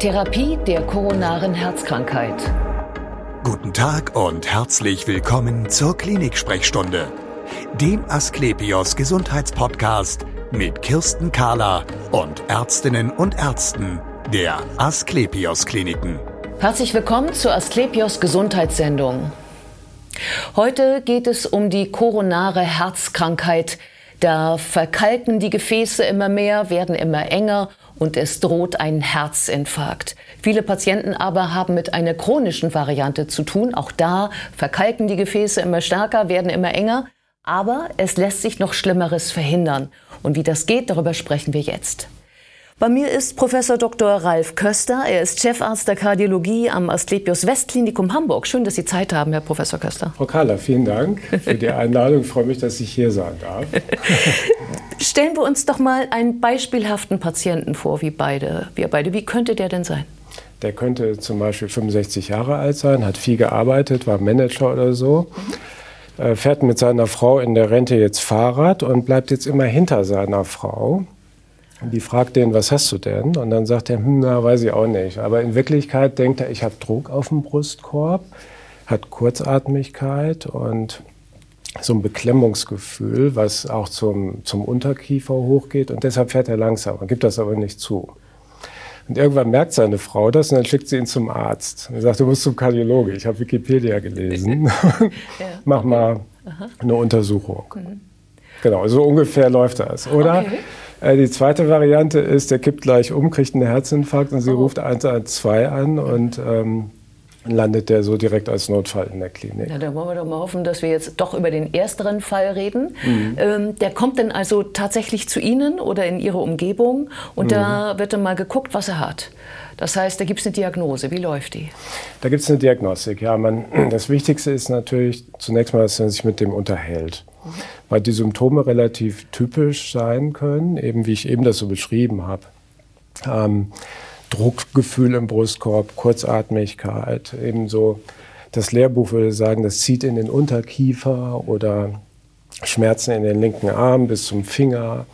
Therapie 0.00 0.56
der 0.66 0.80
koronaren 0.86 1.52
Herzkrankheit. 1.52 2.50
Guten 3.44 3.74
Tag 3.74 4.16
und 4.16 4.50
herzlich 4.50 5.06
willkommen 5.06 5.68
zur 5.68 5.94
Klinik-Sprechstunde, 5.94 7.12
dem 7.78 8.06
Asklepios 8.08 8.96
Gesundheitspodcast 8.96 10.24
mit 10.52 10.80
Kirsten 10.80 11.32
Kahler 11.32 11.84
und 12.12 12.42
Ärztinnen 12.48 13.10
und 13.10 13.36
Ärzten 13.38 14.00
der 14.32 14.60
Asklepios 14.78 15.66
Kliniken. 15.66 16.18
Herzlich 16.60 16.94
willkommen 16.94 17.34
zur 17.34 17.52
Asklepios 17.52 18.20
Gesundheitssendung. 18.20 19.30
Heute 20.56 21.02
geht 21.02 21.26
es 21.26 21.44
um 21.44 21.68
die 21.68 21.90
koronare 21.90 22.62
Herzkrankheit. 22.62 23.76
Da 24.18 24.56
verkalken 24.56 25.40
die 25.40 25.50
Gefäße 25.50 26.04
immer 26.04 26.30
mehr, 26.30 26.70
werden 26.70 26.94
immer 26.94 27.30
enger 27.30 27.68
und 28.00 28.16
es 28.16 28.40
droht 28.40 28.80
ein 28.80 29.02
Herzinfarkt. 29.02 30.16
Viele 30.42 30.62
Patienten 30.62 31.14
aber 31.14 31.54
haben 31.54 31.74
mit 31.74 31.92
einer 31.94 32.14
chronischen 32.14 32.74
Variante 32.74 33.26
zu 33.26 33.42
tun. 33.44 33.74
Auch 33.74 33.92
da 33.92 34.30
verkalken 34.56 35.06
die 35.06 35.16
Gefäße 35.16 35.60
immer 35.60 35.82
stärker, 35.82 36.28
werden 36.28 36.50
immer 36.50 36.74
enger. 36.74 37.06
Aber 37.44 37.90
es 37.98 38.16
lässt 38.16 38.42
sich 38.42 38.58
noch 38.58 38.72
Schlimmeres 38.72 39.30
verhindern. 39.30 39.90
Und 40.22 40.34
wie 40.34 40.42
das 40.42 40.64
geht, 40.66 40.88
darüber 40.88 41.12
sprechen 41.14 41.52
wir 41.52 41.60
jetzt. 41.60 42.08
Bei 42.80 42.88
mir 42.88 43.10
ist 43.10 43.36
Professor 43.36 43.76
Dr. 43.76 44.08
Ralf 44.08 44.54
Köster. 44.54 45.02
Er 45.06 45.20
ist 45.20 45.38
Chefarzt 45.38 45.86
der 45.86 45.96
Kardiologie 45.96 46.70
am 46.70 46.88
Asklepios 46.88 47.46
Westklinikum 47.46 48.14
Hamburg. 48.14 48.46
Schön, 48.46 48.64
dass 48.64 48.74
Sie 48.76 48.86
Zeit 48.86 49.12
haben, 49.12 49.32
Herr 49.32 49.42
Professor 49.42 49.78
Köster. 49.78 50.14
Frau 50.16 50.24
Kahler, 50.24 50.56
vielen 50.56 50.86
Dank 50.86 51.20
für 51.44 51.56
die 51.56 51.68
Einladung. 51.68 52.22
Ich 52.22 52.26
freue 52.28 52.44
mich, 52.44 52.56
dass 52.56 52.80
ich 52.80 52.90
hier 52.90 53.10
sein 53.10 53.34
darf. 53.42 53.66
Stellen 54.98 55.36
wir 55.36 55.42
uns 55.42 55.66
doch 55.66 55.78
mal 55.78 56.08
einen 56.10 56.40
beispielhaften 56.40 57.20
Patienten 57.20 57.74
vor, 57.74 58.00
wie 58.00 58.10
beide, 58.10 58.68
wir 58.76 58.88
beide. 58.88 59.12
Wie 59.12 59.26
könnte 59.26 59.54
der 59.54 59.68
denn 59.68 59.84
sein? 59.84 60.06
Der 60.62 60.72
könnte 60.72 61.18
zum 61.18 61.38
Beispiel 61.38 61.68
65 61.68 62.28
Jahre 62.28 62.56
alt 62.56 62.78
sein, 62.78 63.04
hat 63.04 63.18
viel 63.18 63.36
gearbeitet, 63.36 64.06
war 64.06 64.16
Manager 64.16 64.72
oder 64.72 64.94
so, 64.94 65.30
mhm. 66.16 66.34
fährt 66.34 66.62
mit 66.62 66.78
seiner 66.78 67.06
Frau 67.06 67.40
in 67.40 67.54
der 67.54 67.70
Rente 67.70 67.96
jetzt 67.96 68.20
Fahrrad 68.20 68.82
und 68.82 69.04
bleibt 69.04 69.30
jetzt 69.30 69.46
immer 69.46 69.64
hinter 69.64 70.04
seiner 70.04 70.46
Frau 70.46 71.04
die 71.82 72.00
fragt 72.00 72.36
den, 72.36 72.52
was 72.52 72.72
hast 72.72 72.90
du 72.92 72.98
denn? 72.98 73.36
Und 73.36 73.50
dann 73.50 73.66
sagt 73.66 73.90
er, 73.90 73.98
hm, 73.98 74.20
na, 74.20 74.42
weiß 74.42 74.62
ich 74.62 74.72
auch 74.72 74.86
nicht. 74.86 75.18
Aber 75.18 75.40
in 75.40 75.54
Wirklichkeit 75.54 76.18
denkt 76.18 76.40
er, 76.40 76.50
ich 76.50 76.62
habe 76.62 76.74
Druck 76.78 77.10
auf 77.10 77.28
dem 77.28 77.42
Brustkorb, 77.42 78.24
hat 78.86 79.10
Kurzatmigkeit 79.10 80.46
und 80.46 81.02
so 81.80 81.94
ein 81.94 82.02
Beklemmungsgefühl, 82.02 83.36
was 83.36 83.68
auch 83.68 83.88
zum, 83.88 84.44
zum 84.44 84.64
Unterkiefer 84.64 85.34
hochgeht. 85.34 85.90
Und 85.90 86.04
deshalb 86.04 86.32
fährt 86.32 86.48
er 86.48 86.56
langsamer, 86.56 87.06
gibt 87.06 87.24
das 87.24 87.38
aber 87.38 87.54
nicht 87.54 87.80
zu. 87.80 88.08
Und 89.08 89.18
irgendwann 89.18 89.50
merkt 89.50 89.72
seine 89.72 89.98
Frau 89.98 90.30
das 90.30 90.50
und 90.50 90.56
dann 90.56 90.64
schickt 90.64 90.88
sie 90.88 90.96
ihn 90.96 91.06
zum 91.06 91.30
Arzt. 91.30 91.90
Er 91.92 92.00
sagt, 92.00 92.20
du 92.20 92.26
musst 92.26 92.42
zum 92.42 92.54
Kardiologe. 92.54 93.12
Ich 93.12 93.26
habe 93.26 93.38
Wikipedia 93.40 93.98
gelesen. 94.00 94.70
Mach 95.64 95.82
mal 95.82 96.20
eine 96.78 96.94
Untersuchung. 96.94 97.64
Mhm. 97.74 98.00
Genau, 98.62 98.86
so 98.88 99.02
ungefähr 99.02 99.48
läuft 99.48 99.80
das. 99.80 100.06
Oder 100.06 100.40
okay. 100.40 100.58
Äh, 101.00 101.16
die 101.16 101.30
zweite 101.30 101.68
Variante 101.68 102.20
ist, 102.20 102.50
der 102.50 102.58
kippt 102.58 102.82
gleich 102.82 103.12
um, 103.12 103.30
kriegt 103.30 103.54
einen 103.54 103.66
Herzinfarkt 103.66 104.32
und 104.32 104.40
sie 104.40 104.52
oh. 104.52 104.56
ruft 104.56 104.78
112 104.78 105.70
an 105.70 105.98
und 105.98 106.38
ähm, 106.38 106.90
landet 107.46 107.88
der 107.88 108.02
so 108.02 108.16
direkt 108.16 108.48
als 108.48 108.68
Notfall 108.68 109.08
in 109.12 109.20
der 109.20 109.30
Klinik. 109.30 109.68
Na, 109.70 109.78
da 109.78 109.94
wollen 109.94 110.08
wir 110.08 110.14
doch 110.14 110.26
mal 110.26 110.38
hoffen, 110.38 110.62
dass 110.62 110.82
wir 110.82 110.90
jetzt 110.90 111.14
doch 111.16 111.32
über 111.32 111.50
den 111.50 111.72
ersteren 111.72 112.20
Fall 112.20 112.48
reden. 112.48 112.96
Mhm. 113.04 113.36
Ähm, 113.38 113.76
der 113.76 113.90
kommt 113.90 114.18
dann 114.18 114.30
also 114.30 114.62
tatsächlich 114.62 115.28
zu 115.28 115.40
Ihnen 115.40 115.80
oder 115.80 116.06
in 116.06 116.20
Ihre 116.20 116.38
Umgebung 116.38 117.08
und 117.34 117.46
mhm. 117.46 117.50
da 117.50 117.98
wird 117.98 118.12
dann 118.12 118.22
mal 118.22 118.36
geguckt, 118.36 118.74
was 118.74 118.88
er 118.88 119.00
hat. 119.00 119.30
Das 119.78 119.96
heißt, 119.96 120.20
da 120.20 120.26
gibt 120.26 120.40
es 120.40 120.46
eine 120.46 120.52
Diagnose. 120.52 121.10
Wie 121.10 121.16
läuft 121.16 121.54
die? 121.54 121.70
Da 122.20 122.28
gibt 122.28 122.42
es 122.42 122.50
eine 122.50 122.58
Diagnostik. 122.58 123.22
Ja, 123.22 123.38
man, 123.38 123.64
das 123.90 124.10
Wichtigste 124.10 124.50
ist 124.50 124.68
natürlich 124.68 125.24
zunächst 125.38 125.72
mal, 125.72 125.80
dass 125.80 125.98
man 125.98 126.10
sich 126.10 126.24
mit 126.24 126.40
dem 126.40 126.52
unterhält. 126.52 127.24
Weil 127.88 128.00
die 128.00 128.12
Symptome 128.12 128.66
relativ 128.66 129.26
typisch 129.32 129.92
sein 129.92 130.32
können, 130.32 130.76
eben 130.76 131.06
wie 131.06 131.12
ich 131.12 131.28
eben 131.28 131.44
das 131.44 131.58
so 131.58 131.66
beschrieben 131.66 132.26
habe. 132.26 132.42
Ähm, 133.26 133.72
Druckgefühl 134.30 135.14
im 135.14 135.26
Brustkorb, 135.26 135.96
Kurzatmigkeit, 135.96 137.34
ebenso 137.42 138.00
das 138.52 138.72
Lehrbuch 138.72 139.12
würde 139.12 139.32
sagen, 139.32 139.62
das 139.62 139.78
zieht 139.78 140.04
in 140.04 140.16
den 140.16 140.28
Unterkiefer 140.28 141.46
oder 141.46 142.00
Schmerzen 142.62 143.12
in 143.12 143.22
den 143.22 143.40
linken 143.40 143.70
Arm 143.70 144.08
bis 144.08 144.26
zum 144.26 144.44
Finger. 144.44 145.06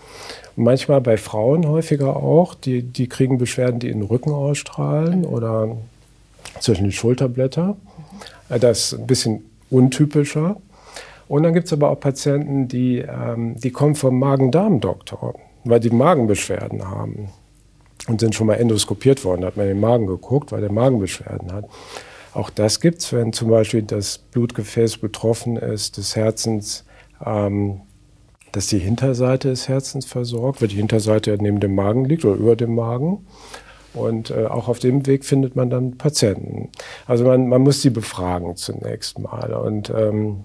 Und 0.56 0.64
manchmal 0.64 1.00
bei 1.00 1.16
Frauen 1.16 1.66
häufiger 1.68 2.16
auch, 2.16 2.54
die, 2.54 2.82
die 2.82 3.08
kriegen 3.08 3.38
Beschwerden, 3.38 3.78
die 3.78 3.88
in 3.88 4.00
den 4.00 4.08
Rücken 4.08 4.32
ausstrahlen 4.32 5.24
oder 5.24 5.76
zwischen 6.60 6.84
die 6.84 6.92
Schulterblätter. 6.92 7.76
Das 8.48 8.92
ist 8.92 9.00
ein 9.00 9.06
bisschen 9.06 9.44
untypischer. 9.70 10.56
Und 11.28 11.42
dann 11.42 11.54
gibt 11.54 11.66
es 11.66 11.72
aber 11.72 11.90
auch 11.90 12.00
Patienten, 12.00 12.68
die, 12.68 12.98
ähm, 12.98 13.56
die 13.58 13.70
kommen 13.70 13.94
vom 13.94 14.18
Magen-Darm-Doktor, 14.18 15.34
weil 15.64 15.80
die 15.80 15.90
Magenbeschwerden 15.90 16.88
haben 16.88 17.30
und 18.08 18.20
sind 18.20 18.34
schon 18.34 18.46
mal 18.46 18.54
endoskopiert 18.54 19.24
worden. 19.24 19.40
Da 19.40 19.48
hat 19.48 19.56
man 19.56 19.66
den 19.66 19.80
Magen 19.80 20.06
geguckt, 20.06 20.52
weil 20.52 20.60
der 20.60 20.72
Magenbeschwerden 20.72 21.52
hat. 21.52 21.66
Auch 22.32 22.50
das 22.50 22.80
gibt 22.80 22.98
es, 22.98 23.12
wenn 23.12 23.32
zum 23.32 23.48
Beispiel 23.48 23.82
das 23.82 24.18
Blutgefäß 24.18 24.98
betroffen 24.98 25.56
ist 25.56 25.96
des 25.96 26.14
Herzens, 26.16 26.84
ähm, 27.24 27.80
dass 28.52 28.68
die 28.68 28.78
Hinterseite 28.78 29.48
des 29.48 29.68
Herzens 29.68 30.06
versorgt 30.06 30.60
wird, 30.60 30.72
die 30.72 30.76
Hinterseite 30.76 31.36
neben 31.40 31.60
dem 31.60 31.74
Magen 31.74 32.04
liegt 32.04 32.24
oder 32.24 32.36
über 32.36 32.56
dem 32.56 32.74
Magen. 32.74 33.26
Und 33.94 34.30
äh, 34.30 34.44
auch 34.44 34.68
auf 34.68 34.78
dem 34.78 35.06
Weg 35.06 35.24
findet 35.24 35.56
man 35.56 35.70
dann 35.70 35.96
Patienten. 35.96 36.68
Also 37.06 37.24
man, 37.24 37.48
man 37.48 37.62
muss 37.62 37.80
sie 37.80 37.90
befragen 37.90 38.54
zunächst 38.56 39.18
mal. 39.18 39.54
Und 39.54 39.90
ähm, 39.90 40.44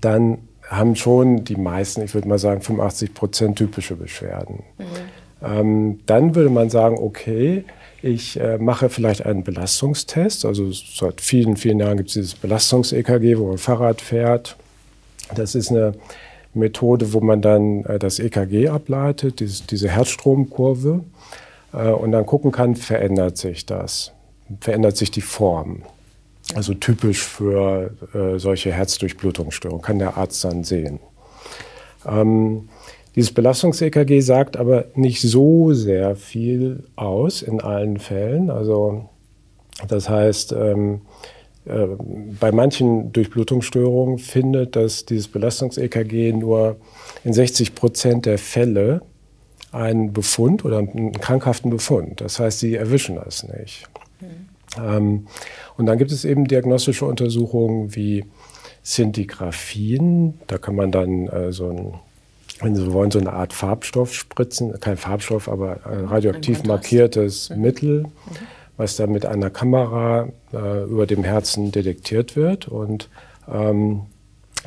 dann 0.00 0.38
haben 0.68 0.96
schon 0.96 1.44
die 1.44 1.56
meisten, 1.56 2.02
ich 2.02 2.14
würde 2.14 2.28
mal 2.28 2.38
sagen 2.38 2.60
85 2.60 3.14
Prozent 3.14 3.58
typische 3.58 3.96
Beschwerden. 3.96 4.62
Mhm. 4.78 4.84
Ähm, 5.46 6.00
dann 6.06 6.34
würde 6.34 6.50
man 6.50 6.70
sagen, 6.70 6.96
okay, 6.98 7.64
ich 8.02 8.38
äh, 8.40 8.58
mache 8.58 8.88
vielleicht 8.88 9.24
einen 9.24 9.44
Belastungstest. 9.44 10.44
Also 10.44 10.70
seit 10.72 11.20
vielen, 11.20 11.56
vielen 11.56 11.80
Jahren 11.80 11.96
gibt 11.96 12.10
es 12.10 12.14
dieses 12.14 12.34
Belastungs-EKG, 12.34 13.38
wo 13.38 13.48
man 13.48 13.58
Fahrrad 13.58 14.00
fährt. 14.00 14.56
Das 15.34 15.54
ist 15.54 15.70
eine 15.70 15.94
Methode, 16.54 17.12
wo 17.12 17.20
man 17.20 17.42
dann 17.42 17.84
äh, 17.84 17.98
das 17.98 18.18
EKG 18.18 18.68
ableitet, 18.68 19.40
dieses, 19.40 19.66
diese 19.66 19.88
Herzstromkurve, 19.88 21.02
äh, 21.72 21.88
und 21.88 22.12
dann 22.12 22.26
gucken 22.26 22.52
kann, 22.52 22.76
verändert 22.76 23.36
sich 23.36 23.66
das, 23.66 24.12
verändert 24.60 24.96
sich 24.96 25.10
die 25.10 25.20
Form. 25.20 25.82
Also 26.54 26.74
typisch 26.74 27.22
für 27.22 27.92
äh, 28.12 28.38
solche 28.38 28.72
Herzdurchblutungsstörungen, 28.72 29.82
kann 29.82 29.98
der 29.98 30.16
Arzt 30.16 30.44
dann 30.44 30.62
sehen. 30.62 31.00
Ähm, 32.06 32.68
dieses 33.16 33.32
Belastungs-EKG 33.32 34.20
sagt 34.20 34.56
aber 34.56 34.86
nicht 34.94 35.22
so 35.22 35.72
sehr 35.72 36.16
viel 36.16 36.84
aus 36.96 37.42
in 37.42 37.60
allen 37.60 37.98
Fällen. 37.98 38.50
Also 38.50 39.08
das 39.88 40.08
heißt, 40.08 40.52
ähm, 40.52 41.00
äh, 41.64 41.86
bei 42.38 42.52
manchen 42.52 43.12
Durchblutungsstörungen 43.12 44.18
findet 44.18 44.76
das, 44.76 45.06
dieses 45.06 45.28
Belastungs-EKG 45.28 46.32
nur 46.32 46.76
in 47.24 47.32
60 47.32 47.74
Prozent 47.74 48.26
der 48.26 48.38
Fälle 48.38 49.02
einen 49.72 50.12
Befund 50.12 50.64
oder 50.64 50.78
einen 50.78 51.12
krankhaften 51.12 51.70
Befund. 51.70 52.20
Das 52.20 52.38
heißt, 52.38 52.60
sie 52.60 52.74
erwischen 52.74 53.16
das 53.16 53.44
nicht. 53.44 53.88
Mhm. 54.20 54.53
Ähm, 54.78 55.26
und 55.76 55.86
dann 55.86 55.98
gibt 55.98 56.12
es 56.12 56.24
eben 56.24 56.46
diagnostische 56.46 57.04
Untersuchungen 57.04 57.94
wie 57.94 58.24
Szintigraphien. 58.84 60.34
Da 60.46 60.58
kann 60.58 60.76
man 60.76 60.92
dann 60.92 61.28
äh, 61.28 61.52
so 61.52 61.70
ein 61.70 61.94
wenn 62.60 62.76
Sie 62.76 62.92
wollen, 62.92 63.10
so 63.10 63.18
eine 63.18 63.32
Art 63.32 63.52
Farbstoff 63.52 64.14
spritzen, 64.14 64.78
kein 64.80 64.96
Farbstoff, 64.96 65.48
aber 65.48 65.80
äh, 65.84 66.04
radioaktiv 66.04 66.64
markiertes 66.64 67.50
mhm. 67.50 67.60
Mittel, 67.60 68.02
mhm. 68.02 68.10
was 68.76 68.96
dann 68.96 69.10
mit 69.10 69.26
einer 69.26 69.50
Kamera 69.50 70.28
äh, 70.52 70.84
über 70.84 71.06
dem 71.06 71.24
Herzen 71.24 71.72
detektiert 71.72 72.36
wird. 72.36 72.68
Und 72.68 73.08
ähm, 73.52 74.02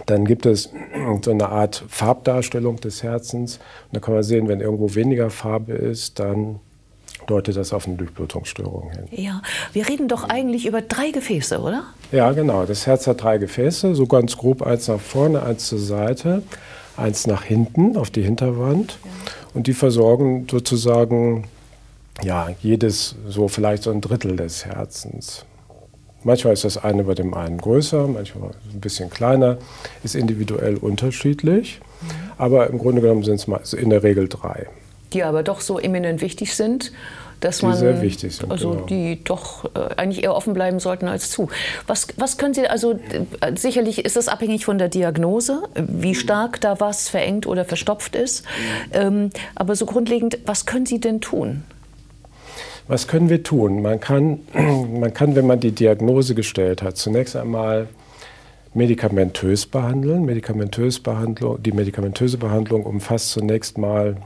dann 0.06 0.26
gibt 0.26 0.46
es 0.46 0.70
so 1.22 1.32
eine 1.32 1.50
Art 1.50 1.84
Farbdarstellung 1.88 2.78
des 2.78 3.04
Herzens. 3.04 3.58
Und 3.58 3.96
da 3.96 4.00
kann 4.00 4.14
man 4.14 4.24
sehen, 4.24 4.48
wenn 4.48 4.60
irgendwo 4.60 4.96
weniger 4.96 5.30
Farbe 5.30 5.74
ist, 5.74 6.20
dann 6.20 6.60
deutet 7.28 7.56
das 7.58 7.74
auf 7.74 7.88
eine 7.88 7.98
Durchblutungsstörung 7.98 8.92
hin. 8.92 9.06
Ja, 9.12 9.42
wir 9.74 9.88
reden 9.88 10.08
doch 10.08 10.28
eigentlich 10.28 10.66
über 10.66 10.82
drei 10.82 11.12
Gefäße, 11.12 11.60
oder? 11.60 11.84
Ja, 12.12 12.32
genau. 12.32 12.66
Das 12.66 12.88
Herz 12.88 13.06
hat 13.08 13.22
drei 13.22 13.38
Gefäße, 13.38 13.94
so 13.96 14.08
ganz 14.08 14.38
grob 14.38 14.62
eins 14.62 14.88
nach 14.88 15.00
vorne, 15.00 15.44
eins 15.44 15.68
zur 15.68 15.80
Seite 15.80 16.44
eins 16.98 17.28
nach 17.28 17.44
hinten 17.44 17.96
auf 17.96 18.10
die 18.10 18.24
Hinterwand. 18.24 18.98
Und 19.54 19.68
die 19.68 19.74
versorgen 19.74 20.48
sozusagen 20.50 21.46
ja, 22.24 22.50
jedes 22.62 23.16
so 23.28 23.48
vielleicht 23.48 23.84
so 23.84 23.92
ein 23.92 24.02
Drittel 24.02 24.36
des 24.36 24.66
Herzens. 24.66 25.46
Manchmal 26.24 26.54
ist 26.54 26.64
das 26.64 26.78
eine 26.78 27.04
bei 27.04 27.14
dem 27.14 27.34
einen 27.34 27.60
größer, 27.60 28.08
manchmal 28.08 28.52
ein 28.74 28.82
bisschen 28.82 29.10
kleiner, 29.10 29.58
ist 30.04 30.16
individuell 30.16 30.78
unterschiedlich. 30.78 31.80
Mhm. 32.02 32.08
Aber 32.38 32.68
im 32.68 32.80
Grunde 32.80 33.02
genommen 33.02 33.24
sind 33.24 33.48
es 33.48 33.74
in 33.74 33.90
der 33.90 34.04
Regel 34.04 34.28
drei. 34.28 34.68
Die 35.14 35.24
aber 35.24 35.44
doch 35.44 35.62
so 35.62 35.80
eminent 35.80 36.22
wichtig 36.22 36.56
sind, 36.56 36.92
dass 37.40 37.62
man, 37.62 37.74
die 37.74 37.78
sehr 37.78 38.02
wichtig 38.02 38.36
sind, 38.36 38.52
also 38.52 38.72
genau. 38.72 38.86
die 38.86 39.24
doch 39.24 39.66
äh, 39.66 39.96
eigentlich 39.98 40.24
eher 40.24 40.36
offen 40.36 40.54
bleiben 40.54 40.80
sollten 40.80 41.08
als 41.08 41.30
zu. 41.30 41.50
Was, 41.86 42.08
was 42.18 42.38
können 42.38 42.54
Sie, 42.54 42.68
also 42.68 42.94
äh, 42.94 43.56
sicherlich 43.56 44.04
ist 44.04 44.18
es 44.18 44.28
abhängig 44.28 44.66
von 44.66 44.78
der 44.78 44.90
Diagnose, 44.90 45.64
wie 45.76 46.16
stark 46.16 46.60
da 46.62 46.80
was 46.80 47.10
verengt 47.10 47.46
oder 47.46 47.66
verstopft 47.66 48.16
ist. 48.16 48.44
Ähm, 48.92 49.30
aber 49.56 49.76
so 49.76 49.86
grundlegend, 49.86 50.40
was 50.46 50.66
können 50.66 50.86
Sie 50.86 51.00
denn 51.00 51.22
tun? 51.22 51.64
Was 52.88 53.08
können 53.08 53.30
wir 53.30 53.44
tun? 53.44 53.82
Man 53.82 54.00
kann, 54.00 54.40
man 54.54 55.14
kann, 55.14 55.36
wenn 55.36 55.46
man 55.46 55.60
die 55.60 55.72
Diagnose 55.72 56.36
gestellt 56.36 56.82
hat, 56.82 56.98
zunächst 56.98 57.36
einmal 57.36 57.88
medikamentös 58.74 59.66
behandeln. 59.66 60.26
Medikamentös 60.26 61.00
Behandlung, 61.00 61.62
die 61.62 61.72
medikamentöse 61.72 62.38
Behandlung 62.38 62.84
umfasst 62.84 63.32
zunächst 63.32 63.78
mal 63.78 64.18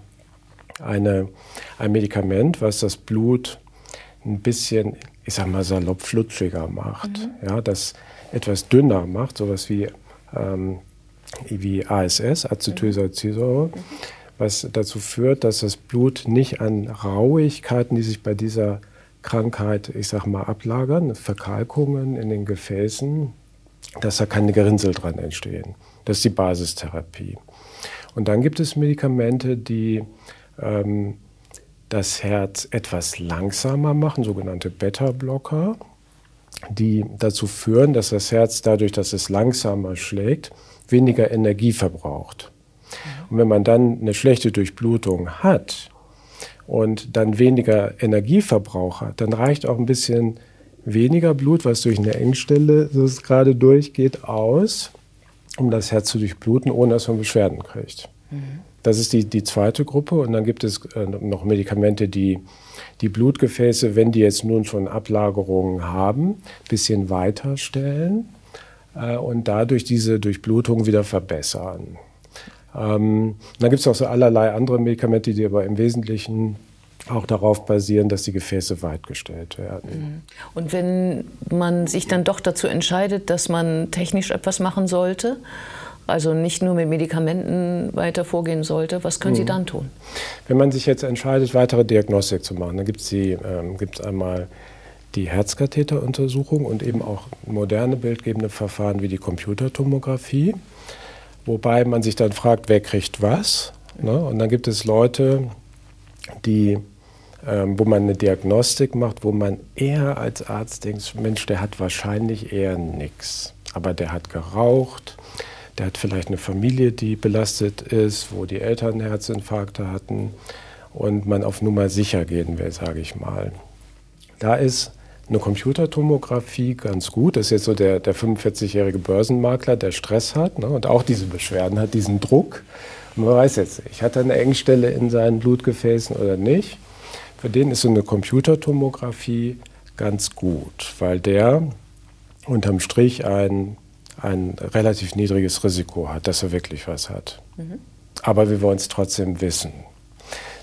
eine, 0.84 1.30
ein 1.78 1.92
Medikament, 1.92 2.62
was 2.62 2.80
das 2.80 2.98
Blut 2.98 3.60
ein 4.26 4.40
bisschen, 4.40 4.98
ich 5.26 5.34
sag 5.34 5.48
mal 5.48 5.64
salopp, 5.64 6.02
flutschiger 6.02 6.68
macht. 6.68 7.20
Mhm. 7.20 7.48
Ja, 7.48 7.62
das 7.62 7.94
etwas 8.32 8.68
dünner 8.68 9.06
macht, 9.06 9.38
sowas 9.38 9.70
wie, 9.70 9.88
ähm, 10.36 10.80
wie 11.48 11.86
ASS, 11.86 12.46
Acetylsalicylsäure, 12.46 13.68
mhm. 13.68 13.74
was 14.38 14.68
dazu 14.72 15.00
führt, 15.00 15.44
dass 15.44 15.60
das 15.60 15.76
Blut 15.78 16.24
nicht 16.28 16.62
an 16.62 16.88
Rauigkeiten, 16.88 17.96
die 17.96 18.04
sich 18.04 18.24
bei 18.24 18.34
dieser 18.34 18.82
Krankheit, 19.22 19.90
ich 19.90 20.08
sag 20.08 20.26
mal, 20.26 20.44
ablagern, 20.44 21.16
Verkalkungen 21.16 22.16
in 22.16 22.30
den 22.30 22.46
Gefäßen, 22.46 23.34
dass 24.00 24.18
da 24.18 24.26
keine 24.26 24.52
Gerinnsel 24.52 24.94
dran 24.94 25.18
entstehen. 25.18 25.76
Das 26.06 26.18
ist 26.18 26.26
die 26.26 26.30
Basistherapie. 26.30 27.38
Und 28.16 28.28
dann 28.28 28.42
gibt 28.42 28.60
es 28.60 28.76
Medikamente, 28.76 29.58
die 29.58 30.04
ähm, 30.62 31.16
das 31.90 32.24
Herz 32.24 32.68
etwas 32.72 33.20
langsamer 33.20 33.94
machen, 33.94 34.24
sogenannte 34.24 34.70
Beta-Blocker, 34.70 35.76
die 36.70 37.06
dazu 37.18 37.48
führen, 37.48 37.94
dass 37.94 38.10
das 38.10 38.32
Herz 38.32 38.62
dadurch, 38.62 38.92
dass 38.92 39.14
es 39.14 39.30
langsamer 39.30 39.96
schlägt, 39.96 40.52
weniger 40.88 41.32
Energie 41.32 41.74
verbraucht. 41.74 42.52
Und 43.30 43.38
wenn 43.38 43.48
man 43.48 43.64
dann 43.64 44.00
eine 44.02 44.14
schlechte 44.14 44.52
Durchblutung 44.52 45.30
hat 45.30 45.90
und 46.68 47.16
dann 47.16 47.40
weniger 47.40 48.02
Energieverbrauch 48.02 49.02
hat, 49.02 49.22
dann 49.22 49.34
reicht 49.34 49.66
auch 49.66 49.78
ein 49.78 49.86
bisschen 49.86 50.40
weniger 50.86 51.34
Blut, 51.34 51.66
was 51.66 51.82
durch 51.82 52.00
eine 52.00 52.16
Engstelle 52.16 52.88
so 52.88 53.06
gerade 53.22 53.56
durchgeht, 53.56 54.24
aus, 54.24 54.92
um 55.58 55.72
das 55.72 55.92
Herz 55.92 56.10
zu 56.10 56.20
durchbluten, 56.20 56.72
ohne 56.72 56.94
dass 56.94 57.08
man 57.08 57.18
Beschwerden 57.18 57.62
kriegt. 57.64 58.10
Mhm. 58.30 58.60
Das 58.84 58.98
ist 59.00 59.14
die, 59.14 59.26
die 59.26 59.44
zweite 59.44 59.86
Gruppe. 59.86 60.16
Und 60.16 60.34
dann 60.34 60.44
gibt 60.44 60.64
es 60.64 60.86
äh, 60.96 61.06
noch 61.06 61.44
Medikamente, 61.44 62.08
die 62.08 62.40
die 63.02 63.10
Blutgefäße, 63.10 63.96
wenn 63.96 64.12
die 64.12 64.20
jetzt 64.20 64.44
nun 64.44 64.64
schon 64.64 64.88
Ablagerungen 64.88 65.84
haben, 65.84 66.30
ein 66.30 66.70
bisschen 66.70 67.10
weiter 67.10 67.58
stellen 67.58 68.30
äh, 68.96 69.18
und 69.18 69.48
dadurch 69.48 69.84
diese 69.84 70.20
Durchblutung 70.20 70.86
wieder 70.86 71.04
verbessern. 71.04 71.98
Ähm, 72.76 73.36
dann 73.60 73.70
gibt 73.70 73.82
es 73.82 73.88
auch 73.88 73.96
so 73.96 74.06
allerlei 74.06 74.52
andere 74.52 74.80
Medikamente, 74.80 75.34
die 75.34 75.46
aber 75.46 75.66
im 75.66 75.78
Wesentlichen 75.78 76.56
auch 77.10 77.26
darauf 77.26 77.66
basieren, 77.66 78.10
dass 78.10 78.24
die 78.24 78.32
Gefäße 78.32 78.84
weitgestellt 78.84 79.58
werden. 79.58 79.90
Mhm. 79.90 80.22
Und 80.54 80.72
wenn 80.72 81.26
man 81.50 81.88
sich 81.88 82.08
dann 82.08 82.24
doch 82.24 82.40
dazu 82.40 82.68
entscheidet, 82.68 83.30
dass 83.30 83.50
man 83.50 83.90
technisch 83.90 84.30
etwas 84.32 84.60
machen 84.60 84.88
sollte, 84.88 85.38
also 86.08 86.34
nicht 86.34 86.62
nur 86.62 86.74
mit 86.74 86.90
Medikamenten 86.90 87.96
weiter 87.96 88.26
vorgehen 88.26 88.64
sollte, 88.64 89.04
was 89.04 89.20
können 89.20 89.36
Sie 89.36 89.44
mhm. 89.44 89.48
dann 89.48 89.66
tun? 89.66 89.90
Wenn 90.48 90.58
man 90.58 90.72
sich 90.72 90.86
jetzt 90.86 91.04
entscheidet, 91.04 91.54
weitere 91.54 91.86
Diagnostik 91.86 92.44
zu 92.44 92.54
machen, 92.54 92.78
dann 92.78 92.86
gibt 92.86 93.02
es 93.02 93.12
ähm, 93.12 93.78
einmal 94.04 94.48
die 95.16 95.30
Herzkatheteruntersuchung 95.30 96.66
und 96.66 96.84
eben 96.84 97.02
auch 97.02 97.24
moderne 97.46 97.96
bildgebende 97.96 98.50
Verfahren 98.50 99.02
wie 99.02 99.08
die 99.08 99.18
Computertomographie, 99.18 100.56
wobei 101.46 101.86
man 101.86 102.02
sich 102.02 102.16
dann 102.16 102.32
fragt, 102.32 102.70
wer 102.70 102.80
kriegt 102.80 103.22
was. 103.22 103.74
Ne? 104.02 104.18
Und 104.18 104.40
dann 104.40 104.50
gibt 104.50 104.68
es 104.68 104.86
Leute, 104.86 105.50
die, 106.46 106.78
ähm, 107.46 107.78
wo 107.78 107.84
man 107.86 108.04
eine 108.04 108.14
Diagnostik 108.14 108.96
macht, 108.96 109.24
wo 109.24 109.32
man 109.32 109.60
eher 109.76 110.18
als 110.18 110.48
Arzt 110.48 110.86
denkt, 110.86 111.16
Mensch, 111.20 111.46
der 111.46 111.60
hat 111.60 111.80
wahrscheinlich 111.80 112.54
eher 112.54 112.78
nichts, 112.78 113.54
aber 113.74 113.94
der 113.94 114.14
hat 114.14 114.30
geraucht, 114.30 115.18
der 115.78 115.88
hat 115.88 115.98
vielleicht 115.98 116.28
eine 116.28 116.38
Familie, 116.38 116.92
die 116.92 117.16
belastet 117.16 117.82
ist, 117.82 118.32
wo 118.32 118.46
die 118.46 118.60
Eltern 118.60 119.00
Herzinfarkte 119.00 119.92
hatten 119.92 120.32
und 120.94 121.26
man 121.26 121.44
auf 121.44 121.62
Nummer 121.62 121.90
sicher 121.90 122.26
gehen 122.26 122.60
will, 122.60 122.72
sage 122.72 123.00
ich 123.00 123.16
mal. 123.16 123.52
Da 124.40 124.56
ist 124.56 124.92
eine 125.30 125.40
Computertomographie 125.40 126.76
ganz 126.76 127.12
gut. 127.12 127.38
Das 127.38 127.48
ist 127.48 127.52
jetzt 127.52 127.64
so 127.64 127.74
der, 127.74 128.00
der 128.00 128.14
45-jährige 128.14 128.98
Börsenmakler, 128.98 129.78
der 129.78 129.92
Stress 129.92 130.36
hat 130.36 130.60
ne, 130.60 130.68
und 130.68 130.86
auch 130.86 131.04
diese 131.04 131.26
Beschwerden 131.26 131.80
hat, 131.80 131.94
diesen 131.94 132.20
Druck. 132.20 132.64
Man 133.16 133.30
weiß 133.30 133.56
jetzt 133.58 133.86
nicht, 133.86 134.02
hat 134.02 134.16
er 134.16 134.24
eine 134.24 134.38
Engstelle 134.38 134.90
in 134.92 135.10
seinen 135.10 135.40
Blutgefäßen 135.40 136.16
oder 136.16 136.38
nicht. 136.38 136.78
Für 137.38 137.50
den 137.50 137.72
ist 137.72 137.82
so 137.82 137.90
eine 137.90 138.04
Computertomographie 138.04 139.58
ganz 139.96 140.36
gut, 140.36 140.94
weil 141.00 141.20
der 141.20 141.64
unterm 142.46 142.80
Strich 142.80 143.26
ein 143.26 143.78
ein 144.22 144.56
relativ 144.60 145.16
niedriges 145.16 145.64
Risiko 145.64 146.10
hat, 146.10 146.28
dass 146.28 146.44
er 146.44 146.52
wirklich 146.52 146.88
was 146.88 147.10
hat. 147.10 147.42
Mhm. 147.58 147.80
Aber 148.22 148.50
wir 148.50 148.62
wollen 148.62 148.78
es 148.78 148.88
trotzdem 148.88 149.42
wissen. 149.42 149.72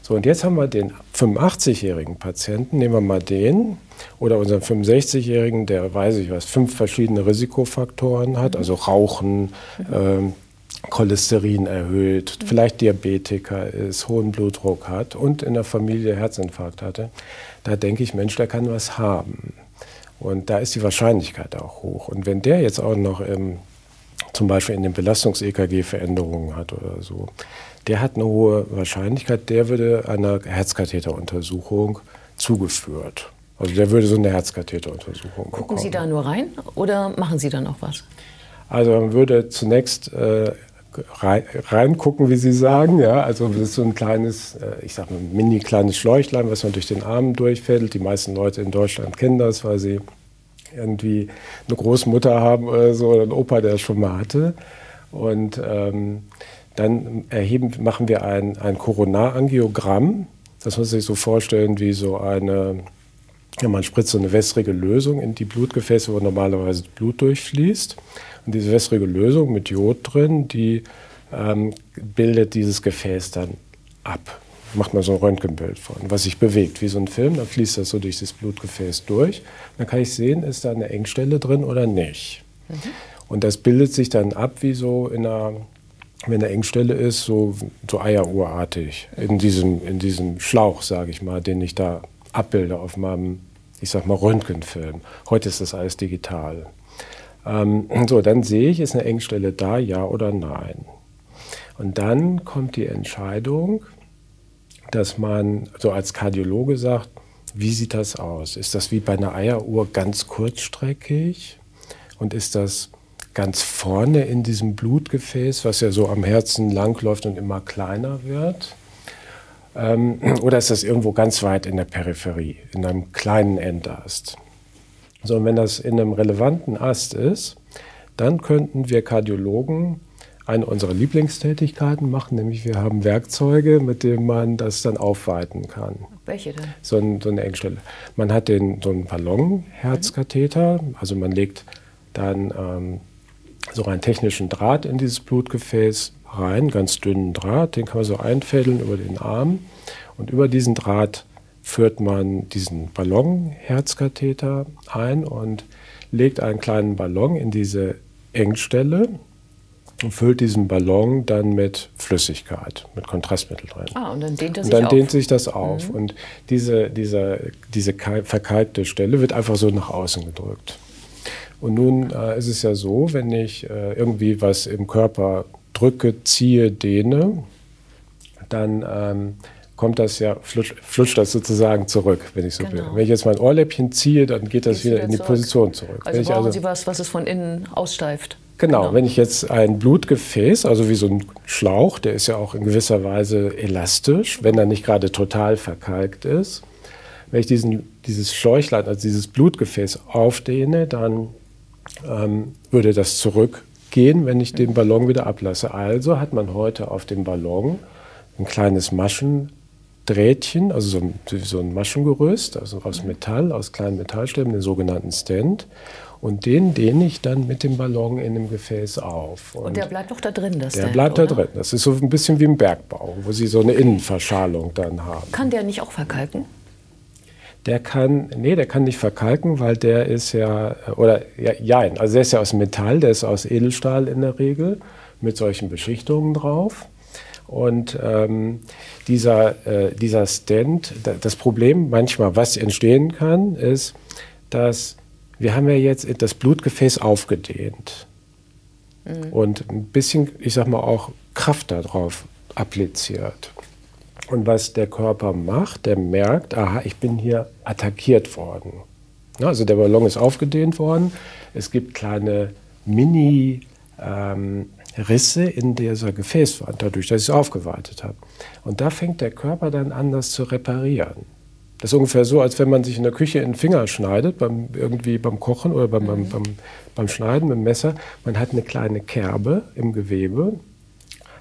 So, 0.02 0.14
und 0.14 0.25
jetzt 0.25 0.43
haben 0.43 0.56
wir 0.56 0.69
den 0.69 0.93
85-jährigen 1.14 2.16
Patienten, 2.16 2.78
nehmen 2.78 2.94
wir 2.94 3.00
mal 3.02 3.19
den, 3.19 3.76
oder 4.19 4.38
unseren 4.38 4.62
65-jährigen, 4.62 5.66
der, 5.66 5.93
weiß 5.93 6.16
ich 6.16 6.31
was, 6.31 6.46
fünf 6.46 6.75
verschiedene 6.75 7.26
Risikofaktoren 7.26 8.38
hat, 8.38 8.56
also 8.56 8.75
Rauchen, 8.75 9.52
mhm. 9.90 10.32
äh, 10.32 10.88
Cholesterin 10.88 11.66
erhöht, 11.66 12.38
mhm. 12.40 12.46
vielleicht 12.46 12.81
Diabetiker 12.81 13.66
ist, 13.66 14.08
hohen 14.08 14.32
Blutdruck 14.32 14.88
hat 14.88 15.14
und 15.14 15.43
in 15.43 15.54
der 15.54 15.64
Familie 15.64 16.16
Herzinfarkt 16.16 16.81
hatte. 16.81 17.11
Da 17.64 17.76
denke 17.76 18.02
ich, 18.02 18.14
Mensch, 18.14 18.37
der 18.37 18.46
kann 18.46 18.70
was 18.70 18.96
haben. 18.96 19.52
Und 20.20 20.50
da 20.50 20.58
ist 20.58 20.74
die 20.74 20.82
Wahrscheinlichkeit 20.82 21.54
auch 21.56 21.82
hoch. 21.82 22.08
Und 22.08 22.26
wenn 22.26 22.42
der 22.42 22.60
jetzt 22.60 22.80
auch 22.80 22.96
noch 22.96 23.20
im, 23.20 23.58
zum 24.32 24.48
Beispiel 24.48 24.74
in 24.74 24.82
den 24.82 24.92
Belastungs-EKG 24.92 25.82
Veränderungen 25.82 26.56
hat 26.56 26.72
oder 26.72 27.02
so, 27.02 27.28
der 27.86 28.00
hat 28.00 28.16
eine 28.16 28.24
hohe 28.24 28.66
Wahrscheinlichkeit, 28.70 29.48
der 29.48 29.68
würde 29.68 30.04
einer 30.08 30.40
Herzkatheteruntersuchung 30.44 32.00
zugeführt. 32.36 33.30
Also 33.58 33.74
der 33.74 33.90
würde 33.90 34.06
so 34.06 34.16
eine 34.16 34.30
Herzkatheteruntersuchung 34.30 35.50
Gucken 35.50 35.60
bekommen. 35.62 35.78
Sie 35.78 35.90
da 35.90 36.06
nur 36.06 36.25
rein 36.25 36.48
oder 36.75 37.10
machen 37.10 37.38
Sie 37.38 37.48
da 37.48 37.60
noch 37.60 37.76
was? 37.80 38.04
Also 38.68 38.92
man 38.92 39.12
würde 39.12 39.48
zunächst 39.48 40.12
äh, 40.12 40.52
reingucken, 41.21 42.28
wie 42.28 42.37
Sie 42.37 42.52
sagen. 42.52 42.99
Ja, 42.99 43.23
also 43.23 43.49
das 43.49 43.59
ist 43.59 43.75
so 43.75 43.83
ein 43.83 43.95
kleines, 43.95 44.55
äh, 44.57 44.85
ich 44.85 44.95
sage 44.95 45.14
mal, 45.14 45.21
mini 45.21 45.59
kleines 45.59 45.97
Schläuchlein, 45.97 46.50
was 46.50 46.64
man 46.64 46.73
durch 46.73 46.87
den 46.87 47.02
Arm 47.02 47.35
durchfädelt. 47.35 47.95
Die 47.95 47.99
meisten 47.99 48.35
Leute 48.35 48.62
in 48.62 48.71
Deutschland 48.71 49.17
kennen 49.17 49.38
das, 49.38 49.64
weil 49.64 49.78
sie 49.78 50.00
irgendwie 50.76 51.28
eine 51.67 51.76
Großmutter 51.76 52.40
haben 52.40 52.69
oder 52.69 52.95
so 52.95 53.09
oder 53.09 53.23
einen 53.23 53.33
Opa, 53.33 53.61
der 53.61 53.73
das 53.73 53.81
schon 53.81 54.00
mal 54.00 54.19
hatte. 54.19 54.55
Und 55.11 55.61
ähm, 55.64 56.25
dann 56.76 57.25
erheben, 57.31 57.73
machen 57.81 58.09
wir 58.09 58.23
ein, 58.23 58.57
ein 58.59 58.78
Koronarangiogramm. 58.78 60.26
Das 60.62 60.76
muss 60.76 60.93
man 60.93 61.00
sich 61.00 61.05
so 61.05 61.14
vorstellen 61.14 61.78
wie 61.81 61.93
so 61.93 62.19
eine, 62.19 62.81
ja, 63.61 63.69
man 63.69 63.83
spritzt 63.83 64.11
so 64.11 64.19
eine 64.19 64.33
wässrige 64.33 64.73
Lösung 64.73 65.21
in 65.21 65.35
die 65.35 65.45
Blutgefäße, 65.45 66.12
wo 66.12 66.21
normalerweise 66.21 66.85
Blut 66.95 67.21
durchfließt. 67.21 67.97
Und 68.49 68.55
diese 68.55 68.73
wässrige 68.73 69.05
Lösung 69.05 69.52
mit 69.52 69.69
Jod 69.69 69.99
drin, 70.02 70.49
die 70.49 70.83
ähm, 71.35 71.75
bildet 71.95 72.55
dieses 72.55 72.81
Gefäß 72.81 73.31
dann 73.31 73.50
ab. 74.05 74.40
Macht 74.73 74.95
man 74.95 75.02
so 75.02 75.12
ein 75.12 75.19
Röntgenbild 75.19 75.78
von, 75.78 75.97
was 76.09 76.23
sich 76.23 76.38
bewegt, 76.38 76.81
wie 76.81 76.88
so 76.88 76.99
ein 76.99 77.09
Film. 77.09 77.37
Dann 77.37 77.47
fließt 77.47 77.76
das 77.76 77.90
so 77.90 77.99
durch 77.99 78.21
das 78.21 78.33
Blutgefäß 78.33 79.05
durch. 79.05 79.43
Dann 79.76 79.87
kann 79.87 80.00
ich 80.00 80.14
sehen, 80.14 80.45
ist 80.45 80.64
da 80.64 80.71
eine 80.71 80.88
Engstelle 80.88 81.38
drin 81.38 81.62
oder 81.62 81.87
nicht. 81.87 82.43
Mhm. 82.71 82.76
Und 83.28 83.45
das 83.45 83.59
bildet 83.59 83.93
sich 83.93 84.09
dann 84.09 84.33
ab 84.33 84.62
wie 84.62 84.73
so 84.73 85.09
in 85.09 85.26
einer, 85.26 85.52
wenn 86.26 86.43
eine 86.43 86.50
Engstelle 86.50 86.95
ist, 86.95 87.25
so, 87.25 87.55
so 87.90 88.00
eieruhrartig 88.00 89.11
in 89.19 89.37
diesem, 89.37 89.87
in 89.87 89.99
diesem 89.99 90.40
Schlauch, 90.40 90.81
sage 90.81 91.11
ich 91.11 91.21
mal, 91.21 91.43
den 91.43 91.61
ich 91.61 91.75
da 91.75 92.00
abbilde 92.33 92.78
auf 92.78 92.97
meinem, 92.97 93.40
ich 93.83 93.90
sag 93.90 94.07
mal, 94.07 94.14
Röntgenfilm. 94.14 95.02
Heute 95.28 95.50
ist 95.50 95.61
das 95.61 95.75
alles 95.75 95.99
digital. 95.99 96.64
Ähm, 97.49 97.88
so, 98.07 98.21
dann 98.21 98.43
sehe 98.43 98.69
ich, 98.69 98.81
ist 98.81 98.95
eine 98.95 99.05
Engstelle 99.05 99.52
da, 99.52 99.78
ja 99.78 100.05
oder 100.05 100.33
nein. 100.33 100.85
Und 101.78 101.97
dann 101.97 102.45
kommt 102.45 102.76
die 102.76 102.87
Entscheidung, 102.87 103.85
dass 104.90 105.17
man 105.17 105.71
so 105.78 105.90
als 105.90 106.12
Kardiologe 106.12 106.76
sagt, 106.76 107.09
wie 107.55 107.73
sieht 107.73 107.95
das 107.95 108.17
aus? 108.17 108.57
Ist 108.57 108.75
das 108.75 108.93
wie 108.93 109.00
bei 109.00 109.14
einer 109.14 109.35
Eieruhr 109.35 109.88
ganz 109.93 110.26
kurzstreckig? 110.26 111.59
Und 112.19 112.35
ist 112.35 112.55
das 112.55 112.90
ganz 113.33 113.62
vorne 113.62 114.25
in 114.25 114.43
diesem 114.43 114.76
Blutgefäß, 114.76 115.64
was 115.64 115.81
ja 115.81 115.90
so 115.90 116.09
am 116.09 116.25
Herzen 116.25 116.71
langläuft 116.71 117.25
und 117.25 117.38
immer 117.38 117.61
kleiner 117.61 118.25
wird? 118.25 118.75
Ähm, 119.75 120.21
oder 120.43 120.59
ist 120.59 120.71
das 120.71 120.83
irgendwo 120.83 121.12
ganz 121.12 121.43
weit 121.43 121.64
in 121.64 121.76
der 121.76 121.85
Peripherie, 121.85 122.57
in 122.75 122.85
einem 122.85 123.12
kleinen 123.12 123.57
Endast? 123.59 124.37
So, 125.25 125.37
und 125.37 125.44
wenn 125.44 125.56
das 125.56 125.80
in 125.80 126.00
einem 126.00 126.12
relevanten 126.12 126.76
Ast 126.76 127.14
ist, 127.14 127.56
dann 128.16 128.40
könnten 128.40 128.88
wir 128.88 129.02
Kardiologen 129.02 130.00
eine 130.48 130.64
unserer 130.64 130.94
Lieblingstätigkeiten 130.94 132.10
machen, 132.10 132.37
nämlich 132.37 132.64
wir 132.64 132.76
haben 132.76 133.04
Werkzeuge, 133.04 133.80
mit 133.80 134.02
denen 134.02 134.25
man 134.25 134.56
das 134.56 134.80
dann 134.80 134.96
aufweiten 134.96 135.68
kann. 135.68 135.96
Welche 136.25 136.54
denn? 136.54 136.64
So, 136.80 136.96
ein, 136.96 137.20
so 137.20 137.28
eine 137.28 137.44
Engstelle. 137.44 137.76
Man 138.16 138.32
hat 138.32 138.48
den, 138.48 138.80
so 138.80 138.88
einen 138.88 139.04
Ballonherzkatheter, 139.04 140.80
also 140.98 141.16
man 141.16 141.32
legt 141.32 141.64
dann 142.14 142.52
ähm, 142.58 143.00
so 143.75 143.84
einen 143.84 144.00
technischen 144.00 144.48
Draht 144.48 144.87
in 144.87 144.96
dieses 144.96 145.20
Blutgefäß 145.20 146.14
rein, 146.30 146.68
ganz 146.68 146.98
dünnen 146.98 147.34
Draht, 147.34 147.76
den 147.76 147.84
kann 147.84 147.98
man 147.98 148.04
so 148.04 148.16
einfädeln 148.16 148.80
über 148.80 148.96
den 148.96 149.18
Arm 149.18 149.58
und 150.16 150.30
über 150.30 150.48
diesen 150.48 150.75
Draht 150.75 151.26
führt 151.68 152.00
man 152.00 152.48
diesen 152.48 152.90
Ballonherzkatheter 152.94 154.64
ein 154.90 155.25
und 155.25 155.64
legt 156.10 156.40
einen 156.40 156.60
kleinen 156.60 156.96
Ballon 156.96 157.37
in 157.37 157.50
diese 157.50 157.96
Engstelle 158.32 159.10
und 160.02 160.14
füllt 160.14 160.40
diesen 160.40 160.66
Ballon 160.66 161.26
dann 161.26 161.50
mit 161.50 161.90
Flüssigkeit, 161.98 162.87
mit 162.94 163.06
Kontrastmittel 163.06 163.68
drin. 163.68 163.84
Ah, 163.92 164.12
und 164.12 164.22
dann 164.22 164.34
dehnt 164.34 164.56
sich 164.56 164.64
Und 164.64 164.72
dann 164.72 164.84
auf. 164.87 164.90
dehnt 164.90 165.10
sich 165.10 165.26
das 165.26 165.46
auf. 165.46 165.90
Mhm. 165.90 165.94
Und 165.94 166.14
diese, 166.48 166.88
diese, 166.88 167.52
diese 167.75 167.92
verkalkte 167.92 168.87
Stelle 168.87 169.20
wird 169.20 169.34
einfach 169.34 169.56
so 169.56 169.68
nach 169.68 169.90
außen 169.90 170.25
gedrückt. 170.25 170.78
Und 171.60 171.75
nun 171.75 172.10
äh, 172.12 172.38
ist 172.38 172.48
es 172.48 172.62
ja 172.62 172.75
so, 172.75 173.12
wenn 173.12 173.30
ich 173.30 173.68
äh, 173.68 173.92
irgendwie 173.92 174.40
was 174.40 174.66
im 174.66 174.87
Körper 174.87 175.44
drücke, 175.75 176.25
ziehe, 176.25 176.70
dehne, 176.72 177.44
dann 178.48 178.82
ähm, 178.90 179.34
kommt 179.78 180.00
das 180.00 180.18
ja, 180.18 180.37
flutscht, 180.42 180.75
flutscht, 180.82 181.16
das 181.16 181.30
sozusagen 181.30 181.87
zurück, 181.87 182.20
wenn 182.35 182.44
ich 182.44 182.56
so 182.56 182.64
genau. 182.64 182.75
will. 182.75 182.85
Wenn 182.94 183.02
ich 183.04 183.08
jetzt 183.08 183.25
mein 183.25 183.38
Ohrläppchen 183.38 183.92
ziehe, 183.92 184.26
dann 184.26 184.49
geht 184.49 184.66
das 184.66 184.85
wieder, 184.85 184.97
wieder, 184.97 185.04
in 185.04 185.11
die 185.12 185.16
zurück. 185.16 185.28
Position 185.28 185.73
zurück. 185.73 186.02
Also 186.04 186.20
brauchen 186.20 186.47
also, 186.47 186.50
Sie 186.50 186.64
was, 186.64 186.87
was 186.88 186.99
es 186.99 187.08
von 187.08 187.26
innen 187.26 187.68
aussteift. 187.73 188.37
Genau, 188.58 188.82
genau, 188.82 188.94
wenn 188.94 189.04
ich 189.04 189.16
jetzt 189.16 189.52
ein 189.52 189.78
Blutgefäß, 189.78 190.66
also 190.66 190.88
wie 190.88 190.97
so 190.97 191.06
ein 191.06 191.25
Schlauch, 191.47 192.00
der 192.00 192.14
ist 192.14 192.26
ja 192.26 192.37
auch 192.37 192.56
in 192.56 192.64
gewisser 192.64 193.04
Weise 193.04 193.56
elastisch, 193.56 194.42
wenn 194.42 194.58
er 194.58 194.66
nicht 194.66 194.85
gerade 194.85 195.12
total 195.12 195.56
verkalkt 195.56 196.25
ist. 196.25 196.62
Wenn 197.30 197.38
ich 197.38 197.47
diesen, 197.47 197.88
dieses 198.04 198.35
Schläuchlein, 198.35 198.85
also 198.87 199.00
dieses 199.00 199.28
Blutgefäß 199.28 200.00
aufdehne, 200.08 200.88
dann 200.88 201.28
ähm, 202.04 202.56
würde 202.73 202.92
das 202.92 203.18
zurückgehen, 203.18 204.26
wenn 204.26 204.40
ich 204.40 204.54
den 204.54 204.75
Ballon 204.75 205.06
wieder 205.06 205.28
ablasse. 205.28 205.73
Also 205.73 206.18
hat 206.18 206.32
man 206.32 206.52
heute 206.52 206.90
auf 206.90 207.04
dem 207.04 207.23
Ballon 207.23 207.78
ein 208.40 208.44
kleines 208.44 208.90
Maschendrähtchen, 210.08 210.72
also 210.72 210.88
so 210.88 210.98
ein, 210.98 211.14
so 211.42 211.60
ein 211.60 211.74
Maschengerüst, 211.74 212.56
also 212.56 212.80
aus 212.82 213.04
Metall, 213.04 213.52
aus 213.52 213.72
kleinen 213.72 213.98
Metallstäben, 213.98 214.52
den 214.52 214.62
sogenannten 214.62 215.12
Stand. 215.12 215.66
Und 216.20 216.46
den 216.46 216.74
dehne 216.74 217.06
ich 217.06 217.20
dann 217.20 217.46
mit 217.46 217.62
dem 217.62 217.76
Ballon 217.76 218.18
in 218.18 218.34
dem 218.34 218.50
Gefäß 218.50 218.98
auf. 218.98 219.54
Und, 219.54 219.66
und 219.66 219.76
der 219.76 219.86
bleibt 219.86 220.10
doch 220.10 220.20
da 220.20 220.32
drin, 220.32 220.58
das 220.58 220.72
Der 220.72 220.80
Stand, 220.80 220.92
bleibt 220.94 221.18
oder? 221.18 221.26
da 221.28 221.34
drin. 221.34 221.48
Das 221.54 221.72
ist 221.72 221.82
so 221.82 221.92
ein 221.92 222.08
bisschen 222.08 222.40
wie 222.40 222.44
im 222.44 222.56
Bergbau, 222.56 223.16
wo 223.22 223.30
Sie 223.32 223.46
so 223.46 223.60
eine 223.60 223.72
Innenverschalung 223.72 224.72
dann 224.74 225.04
haben. 225.04 225.30
Kann 225.30 225.50
der 225.50 225.62
nicht 225.62 225.80
auch 225.80 225.92
verkalken? 225.92 226.46
Der 227.66 227.78
kann, 227.78 228.30
nee, 228.36 228.56
der 228.56 228.66
kann 228.66 228.84
nicht 228.84 228.98
verkalken, 228.98 229.60
weil 229.60 229.76
der 229.76 230.06
ist 230.06 230.32
ja, 230.32 230.74
oder 230.96 231.22
ja, 231.36 231.52
ja, 231.60 231.78
also 231.98 232.14
der 232.14 232.22
ist 232.22 232.32
ja 232.32 232.40
aus 232.40 232.52
Metall, 232.52 232.98
der 232.98 233.10
ist 233.10 233.24
aus 233.24 233.44
Edelstahl 233.44 234.08
in 234.08 234.22
der 234.22 234.38
Regel, 234.38 234.80
mit 235.20 235.36
solchen 235.36 235.68
Beschichtungen 235.68 236.34
drauf. 236.34 236.86
Und 237.49 237.99
ähm, 238.02 238.61
dieser, 239.09 239.67
äh, 239.67 239.95
dieser 239.95 240.26
Stand, 240.26 240.93
das 241.21 241.35
Problem 241.35 241.88
manchmal, 241.88 242.37
was 242.37 242.59
entstehen 242.59 243.12
kann, 243.12 243.57
ist, 243.57 243.95
dass 244.50 244.97
wir 245.38 245.55
haben 245.55 245.69
ja 245.69 245.75
jetzt 245.75 246.07
das 246.21 246.35
Blutgefäß 246.35 246.99
aufgedehnt 246.99 248.07
mhm. 249.07 249.33
und 249.33 249.64
ein 249.71 249.85
bisschen, 249.85 250.28
ich 250.38 250.52
sag 250.55 250.69
mal, 250.69 250.81
auch 250.81 251.11
Kraft 251.35 251.71
darauf 251.71 252.26
appliziert. 252.55 253.50
Und 254.31 254.47
was 254.47 254.75
der 254.75 254.87
Körper 254.87 255.33
macht, 255.33 255.87
der 255.87 255.99
merkt, 255.99 256.55
aha, 256.55 256.83
ich 256.85 256.97
bin 256.97 257.17
hier 257.17 257.49
attackiert 257.64 258.37
worden. 258.37 258.73
Also 259.40 259.64
der 259.64 259.76
Ballon 259.76 260.05
ist 260.05 260.19
aufgedehnt 260.19 260.78
worden. 260.78 261.12
Es 261.55 261.71
gibt 261.71 261.95
kleine 261.95 262.52
Mini 262.85 263.61
ähm, 263.99 264.67
Risse 264.99 265.45
in 265.45 265.75
dieser 265.75 266.12
Gefäßwand, 266.12 266.83
dadurch, 266.83 267.09
dass 267.09 267.23
ich 267.23 267.28
es 267.28 267.35
aufgeweitet 267.35 268.05
habe. 268.05 268.17
Und 268.64 268.81
da 268.81 268.90
fängt 268.90 269.21
der 269.21 269.31
Körper 269.31 269.71
dann 269.71 269.93
an, 269.93 270.12
das 270.12 270.31
zu 270.33 270.45
reparieren. 270.45 271.26
Das 271.78 271.93
ist 271.93 271.95
ungefähr 271.95 272.25
so, 272.25 272.40
als 272.40 272.59
wenn 272.59 272.69
man 272.69 272.83
sich 272.83 272.97
in 272.97 273.05
der 273.05 273.12
Küche 273.12 273.38
in 273.38 273.52
den 273.52 273.55
Finger 273.55 273.87
schneidet, 273.87 274.38
beim, 274.38 274.69
irgendwie 274.75 275.17
beim 275.19 275.38
Kochen 275.38 275.73
oder 275.73 275.87
beim, 275.87 276.05
mhm. 276.05 276.28
beim, 276.28 276.43
beim, 276.97 277.09
Schneiden 277.09 277.49
mit 277.49 277.57
dem 277.57 277.62
Messer. 277.62 277.95
Man 278.25 278.38
hat 278.38 278.50
eine 278.50 278.62
kleine 278.62 279.00
Kerbe 279.00 279.62
im 279.76 279.93
Gewebe. 279.93 280.55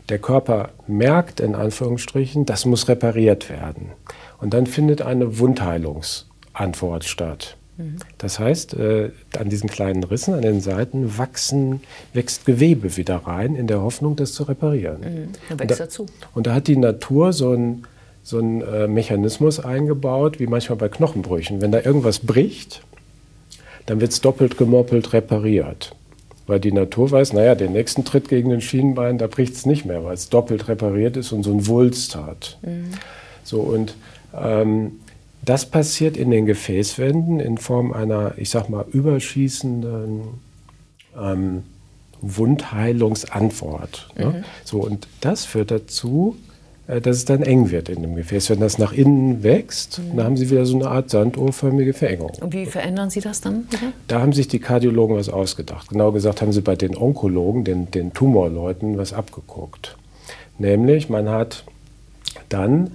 Der 0.10 0.20
Körper 0.20 0.70
merkt 0.86 1.40
in 1.40 1.56
Anführungsstrichen, 1.56 2.46
das 2.46 2.66
muss 2.66 2.88
repariert 2.88 3.50
werden. 3.50 3.92
Und 4.40 4.54
dann 4.54 4.68
findet 4.68 5.02
eine 5.02 5.40
Wundheilungsantwort 5.40 7.04
statt. 7.04 7.57
Mhm. 7.78 7.98
Das 8.18 8.40
heißt, 8.40 8.74
äh, 8.76 9.12
an 9.38 9.50
diesen 9.50 9.70
kleinen 9.70 10.04
Rissen 10.04 10.34
an 10.34 10.42
den 10.42 10.62
Seiten 10.62 11.18
wachsen, 11.18 11.82
wächst 12.14 12.46
Gewebe 12.46 12.98
wieder 12.98 13.18
rein, 13.18 13.56
in 13.56 13.68
der 13.68 13.82
Hoffnung, 13.82 14.16
das 14.16 14.34
zu 14.34 14.44
reparieren. 14.44 15.02
Mhm. 15.02 15.30
Dann 15.50 15.60
wächst 15.60 15.62
und 15.62 15.70
da, 15.72 15.76
dazu. 15.76 16.06
Und 16.34 16.48
da 16.48 16.54
hat 16.56 16.68
die 16.68 16.78
Natur 16.78 17.34
so 17.34 17.54
ein 17.54 17.84
so 18.28 18.40
einen 18.40 18.62
äh, 18.62 18.90
Mechanismus 18.90 19.62
eingebaut, 19.62 20.38
wie 20.38 20.48
manchmal 20.48 20.78
bei 20.78 20.90
Knochenbrüchen. 20.90 21.62
Wenn 21.62 21.72
da 21.72 21.80
irgendwas 21.80 22.20
bricht, 22.20 22.82
dann 23.86 24.02
wird 24.02 24.12
es 24.12 24.20
doppelt 24.20 24.58
gemoppelt 24.58 25.14
repariert. 25.14 25.96
Weil 26.46 26.60
die 26.60 26.74
Natur 26.74 27.10
weiß, 27.10 27.32
naja, 27.32 27.56
den 27.56 27.72
nächsten 27.72 28.04
Tritt 28.04 28.28
gegen 28.28 28.50
den 28.50 28.60
Schienenbein, 28.60 29.18
da 29.18 29.28
bricht 29.28 29.54
es 29.54 29.66
nicht 29.66 29.86
mehr, 29.86 30.04
weil 30.04 30.14
es 30.14 30.28
doppelt 30.28 30.68
repariert 30.68 31.16
ist 31.16 31.32
und 31.32 31.44
so 31.44 31.52
ein 31.52 31.68
Wulst 31.68 32.18
hat. 32.18 32.58
Mhm. 32.64 32.90
So, 33.44 33.62
und 33.62 33.96
ähm, 34.36 35.00
das 35.48 35.66
passiert 35.66 36.18
in 36.18 36.30
den 36.30 36.46
Gefäßwänden 36.46 37.40
in 37.40 37.58
Form 37.58 37.94
einer, 37.94 38.34
ich 38.36 38.50
sag 38.50 38.68
mal, 38.68 38.86
überschießenden 38.92 40.24
ähm, 41.18 41.64
Wundheilungsantwort. 42.20 44.10
Ne? 44.18 44.26
Mhm. 44.26 44.44
So, 44.66 44.80
und 44.80 45.08
das 45.22 45.46
führt 45.46 45.72
dazu, 45.72 46.36
äh, 46.88 47.00
dass 47.00 47.16
es 47.16 47.24
dann 47.24 47.44
eng 47.44 47.72
wird 47.72 47.88
in 47.88 48.02
dem 48.02 48.16
Gefäß. 48.16 48.50
Wenn 48.50 48.60
das 48.60 48.78
nach 48.78 48.92
innen 48.92 49.42
wächst, 49.42 50.00
mhm. 50.00 50.18
dann 50.18 50.26
haben 50.26 50.36
Sie 50.36 50.50
wieder 50.50 50.66
so 50.66 50.76
eine 50.76 50.90
Art 50.90 51.12
sanduhrförmige 51.12 51.94
Verengung. 51.94 52.32
Und 52.42 52.54
wie 52.54 52.66
verändern 52.66 53.10
Sie 53.10 53.22
das 53.22 53.40
dann 53.40 53.72
wieder? 53.72 53.94
Da 54.10 54.20
haben 54.20 54.34
sich 54.34 54.50
die 54.50 54.60
Kardiologen 54.60 55.16
was 55.16 55.30
ausgedacht. 55.30 55.88
Genau 55.88 56.12
gesagt 56.12 56.42
haben 56.42 56.52
sie 56.52 56.62
bei 56.62 56.76
den 56.76 56.98
Onkologen, 56.98 57.64
den, 57.64 57.90
den 57.90 58.12
Tumorleuten, 58.12 58.98
was 58.98 59.14
abgeguckt. 59.14 59.96
Nämlich, 60.58 61.08
man 61.08 61.30
hat 61.30 61.64
dann 62.50 62.92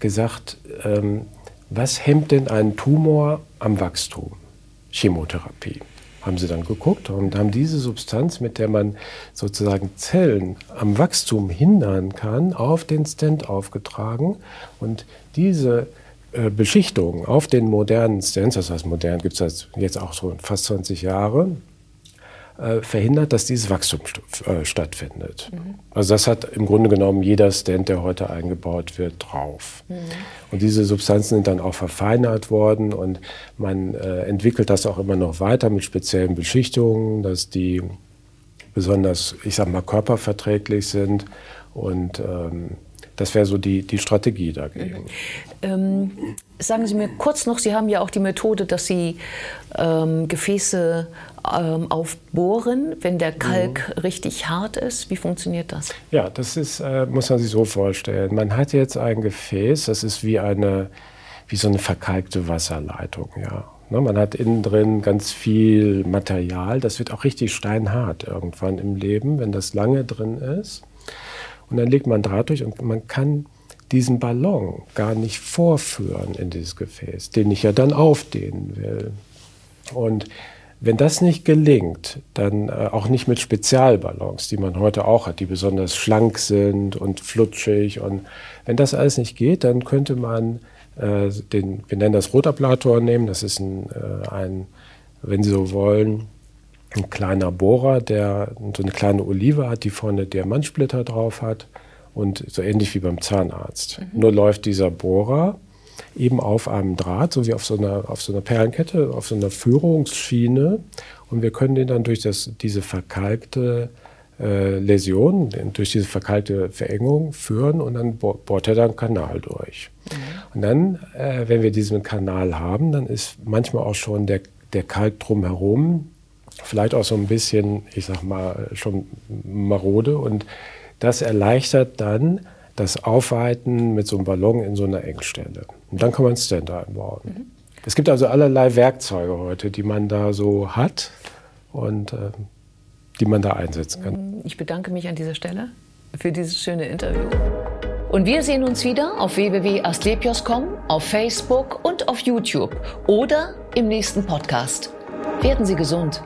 gesagt, 0.00 0.56
ähm, 0.82 1.26
was 1.74 2.06
hemmt 2.06 2.30
denn 2.30 2.48
einen 2.48 2.76
Tumor 2.76 3.40
am 3.58 3.80
Wachstum? 3.80 4.32
Chemotherapie 4.90 5.80
haben 6.20 6.38
sie 6.38 6.46
dann 6.46 6.64
geguckt 6.64 7.10
und 7.10 7.34
haben 7.34 7.50
diese 7.50 7.78
Substanz, 7.78 8.40
mit 8.40 8.58
der 8.58 8.68
man 8.68 8.96
sozusagen 9.32 9.90
Zellen 9.96 10.56
am 10.68 10.98
Wachstum 10.98 11.50
hindern 11.50 12.14
kann, 12.14 12.52
auf 12.52 12.84
den 12.84 13.04
Stent 13.04 13.48
aufgetragen. 13.48 14.36
Und 14.78 15.04
diese 15.34 15.88
äh, 16.32 16.48
Beschichtung 16.48 17.26
auf 17.26 17.48
den 17.48 17.68
modernen 17.68 18.22
Stents, 18.22 18.54
das 18.54 18.70
heißt 18.70 18.86
modern 18.86 19.18
gibt 19.20 19.40
es 19.40 19.68
jetzt 19.76 19.98
auch 19.98 20.12
so 20.12 20.34
fast 20.40 20.64
20 20.66 21.02
Jahre, 21.02 21.48
verhindert, 22.82 23.32
dass 23.32 23.46
dieses 23.46 23.70
Wachstum 23.70 24.00
st 24.06 24.46
äh, 24.46 24.64
stattfindet. 24.64 25.50
Mhm. 25.52 25.74
Also 25.90 26.14
das 26.14 26.26
hat 26.26 26.44
im 26.44 26.66
Grunde 26.66 26.88
genommen 26.88 27.22
jeder 27.22 27.50
Stand, 27.50 27.88
der 27.88 28.02
heute 28.02 28.30
eingebaut 28.30 28.98
wird, 28.98 29.14
drauf. 29.18 29.84
Mhm. 29.88 29.96
Und 30.50 30.62
diese 30.62 30.84
Substanzen 30.84 31.36
sind 31.36 31.46
dann 31.46 31.60
auch 31.60 31.74
verfeinert 31.74 32.50
worden 32.50 32.92
und 32.92 33.20
man 33.58 33.94
äh, 33.94 34.22
entwickelt 34.22 34.70
das 34.70 34.86
auch 34.86 34.98
immer 34.98 35.16
noch 35.16 35.40
weiter 35.40 35.70
mit 35.70 35.84
speziellen 35.84 36.34
Beschichtungen, 36.34 37.22
dass 37.22 37.50
die 37.50 37.82
besonders, 38.74 39.34
ich 39.44 39.54
sag 39.54 39.68
mal, 39.68 39.82
körperverträglich 39.82 40.88
sind 40.88 41.24
und 41.74 42.20
ähm, 42.20 42.76
das 43.16 43.34
wäre 43.34 43.46
so 43.46 43.58
die, 43.58 43.82
die 43.82 43.98
Strategie 43.98 44.52
dagegen. 44.52 45.04
Ähm, 45.60 46.10
sagen 46.62 46.86
Sie 46.86 46.94
mir 46.94 47.08
kurz 47.18 47.46
noch, 47.46 47.58
Sie 47.58 47.74
haben 47.74 47.88
ja 47.88 48.00
auch 48.00 48.10
die 48.10 48.20
Methode, 48.20 48.66
dass 48.66 48.86
Sie 48.86 49.18
ähm, 49.76 50.28
Gefäße 50.28 51.08
ähm, 51.58 51.90
aufbohren, 51.90 52.96
wenn 53.00 53.18
der 53.18 53.32
Kalk 53.32 53.92
mhm. 53.96 54.00
richtig 54.02 54.48
hart 54.48 54.76
ist. 54.76 55.10
Wie 55.10 55.16
funktioniert 55.16 55.72
das? 55.72 55.94
Ja, 56.10 56.30
das 56.30 56.56
ist, 56.56 56.80
äh, 56.80 57.06
muss 57.06 57.30
man 57.30 57.38
sich 57.38 57.50
so 57.50 57.64
vorstellen. 57.64 58.34
Man 58.34 58.56
hat 58.56 58.72
jetzt 58.72 58.96
ein 58.96 59.20
Gefäß, 59.20 59.86
das 59.86 60.04
ist 60.04 60.24
wie 60.24 60.38
eine, 60.38 60.90
wie 61.48 61.56
so 61.56 61.68
eine 61.68 61.78
verkalkte 61.78 62.48
Wasserleitung, 62.48 63.30
ja. 63.40 63.64
Ne, 63.90 64.00
man 64.00 64.16
hat 64.16 64.34
innen 64.34 64.62
drin 64.62 65.02
ganz 65.02 65.32
viel 65.32 66.04
Material, 66.04 66.80
das 66.80 66.98
wird 66.98 67.12
auch 67.12 67.24
richtig 67.24 67.54
steinhart 67.54 68.24
irgendwann 68.24 68.78
im 68.78 68.96
Leben, 68.96 69.38
wenn 69.38 69.52
das 69.52 69.74
lange 69.74 70.02
drin 70.02 70.38
ist. 70.38 70.82
Und 71.68 71.76
dann 71.76 71.88
legt 71.88 72.06
man 72.06 72.22
Draht 72.22 72.48
durch 72.48 72.64
und 72.64 72.80
man 72.80 73.06
kann 73.06 73.44
diesen 73.92 74.18
Ballon 74.18 74.82
gar 74.94 75.14
nicht 75.14 75.38
vorführen 75.38 76.34
in 76.34 76.50
dieses 76.50 76.76
Gefäß, 76.76 77.30
den 77.30 77.50
ich 77.50 77.62
ja 77.62 77.72
dann 77.72 77.92
aufdehnen 77.92 78.76
will. 78.76 79.12
Und 79.94 80.26
wenn 80.80 80.96
das 80.96 81.20
nicht 81.20 81.44
gelingt, 81.44 82.18
dann 82.34 82.68
äh, 82.68 82.88
auch 82.90 83.08
nicht 83.08 83.28
mit 83.28 83.38
Spezialballons, 83.38 84.48
die 84.48 84.56
man 84.56 84.80
heute 84.80 85.04
auch 85.04 85.28
hat, 85.28 85.38
die 85.38 85.46
besonders 85.46 85.94
schlank 85.94 86.38
sind 86.38 86.96
und 86.96 87.20
flutschig. 87.20 88.00
Und 88.00 88.22
wenn 88.64 88.76
das 88.76 88.94
alles 88.94 89.16
nicht 89.16 89.36
geht, 89.36 89.62
dann 89.62 89.84
könnte 89.84 90.16
man 90.16 90.58
äh, 90.96 91.28
den, 91.52 91.84
wir 91.86 91.98
nennen 91.98 92.12
das 92.12 92.34
Rotablator 92.34 93.00
nehmen. 93.00 93.28
Das 93.28 93.44
ist 93.44 93.60
ein, 93.60 93.90
äh, 93.90 94.28
ein, 94.28 94.66
wenn 95.22 95.44
Sie 95.44 95.50
so 95.50 95.70
wollen, 95.70 96.26
ein 96.96 97.10
kleiner 97.10 97.52
Bohrer, 97.52 98.00
der 98.00 98.52
so 98.76 98.82
eine 98.82 98.92
kleine 98.92 99.24
Olive 99.24 99.68
hat, 99.68 99.84
die 99.84 99.90
vorne 99.90 100.26
Diamantsplitter 100.26 101.04
drauf 101.04 101.42
hat 101.42 101.68
und 102.14 102.44
so 102.48 102.62
ähnlich 102.62 102.94
wie 102.94 103.00
beim 103.00 103.20
Zahnarzt. 103.20 104.00
Mhm. 104.00 104.20
Nur 104.20 104.32
läuft 104.32 104.66
dieser 104.66 104.90
Bohrer 104.90 105.58
eben 106.16 106.40
auf 106.40 106.68
einem 106.68 106.96
Draht, 106.96 107.32
so 107.32 107.46
wie 107.46 107.54
auf 107.54 107.64
so 107.64 107.76
einer, 107.76 108.10
auf 108.10 108.22
so 108.22 108.32
einer 108.32 108.42
Perlenkette, 108.42 109.10
auf 109.12 109.26
so 109.28 109.34
einer 109.34 109.50
Führungsschiene. 109.50 110.80
Und 111.30 111.42
wir 111.42 111.50
können 111.50 111.74
den 111.74 111.86
dann 111.86 112.02
durch 112.02 112.20
das, 112.20 112.50
diese 112.60 112.82
verkalkte 112.82 113.88
äh, 114.40 114.78
Läsion, 114.78 115.50
durch 115.72 115.92
diese 115.92 116.04
verkalkte 116.04 116.70
Verengung 116.70 117.32
führen 117.32 117.80
und 117.80 117.94
dann 117.94 118.16
bohrt 118.16 118.68
er 118.68 118.74
da 118.74 118.84
einen 118.84 118.96
Kanal 118.96 119.40
durch. 119.40 119.90
Mhm. 120.10 120.16
Und 120.54 120.62
dann, 120.62 120.98
äh, 121.16 121.48
wenn 121.48 121.62
wir 121.62 121.70
diesen 121.70 122.02
Kanal 122.02 122.58
haben, 122.58 122.92
dann 122.92 123.06
ist 123.06 123.36
manchmal 123.44 123.84
auch 123.84 123.94
schon 123.94 124.26
der, 124.26 124.40
der 124.72 124.82
Kalk 124.82 125.20
drumherum 125.20 126.08
vielleicht 126.62 126.94
auch 126.94 127.04
so 127.04 127.14
ein 127.14 127.26
bisschen, 127.26 127.82
ich 127.94 128.06
sag 128.06 128.22
mal, 128.22 128.68
schon 128.72 129.06
marode 129.44 130.18
und 130.18 130.44
das 131.02 131.20
erleichtert 131.20 132.00
dann 132.00 132.40
das 132.76 133.02
Aufweiten 133.02 133.94
mit 133.94 134.06
so 134.06 134.16
einem 134.16 134.24
Ballon 134.24 134.62
in 134.62 134.76
so 134.76 134.84
einer 134.84 135.02
Engstelle. 135.04 135.66
Und 135.90 136.00
dann 136.00 136.12
kann 136.12 136.24
man 136.24 136.36
Ständer 136.36 136.86
einbauen. 136.86 137.20
Mhm. 137.24 137.46
Es 137.84 137.96
gibt 137.96 138.08
also 138.08 138.28
allerlei 138.28 138.76
Werkzeuge 138.76 139.36
heute, 139.36 139.72
die 139.72 139.82
man 139.82 140.08
da 140.08 140.32
so 140.32 140.76
hat 140.76 141.10
und 141.72 142.12
äh, 142.12 142.30
die 143.18 143.26
man 143.26 143.42
da 143.42 143.54
einsetzen 143.54 144.02
kann. 144.04 144.40
Ich 144.44 144.56
bedanke 144.56 144.92
mich 144.92 145.08
an 145.08 145.16
dieser 145.16 145.34
Stelle 145.34 145.70
für 146.16 146.30
dieses 146.30 146.58
schöne 146.58 146.86
Interview. 146.86 147.28
Und 148.10 148.24
wir 148.24 148.42
sehen 148.44 148.62
uns 148.62 148.84
wieder 148.84 149.20
auf 149.20 149.36
www.astlepios.com, 149.36 150.68
auf 150.86 151.02
Facebook 151.02 151.84
und 151.84 152.08
auf 152.08 152.20
YouTube 152.20 152.76
oder 153.08 153.54
im 153.74 153.88
nächsten 153.88 154.24
Podcast. 154.24 154.92
Werden 155.40 155.66
Sie 155.66 155.74
gesund. 155.74 156.22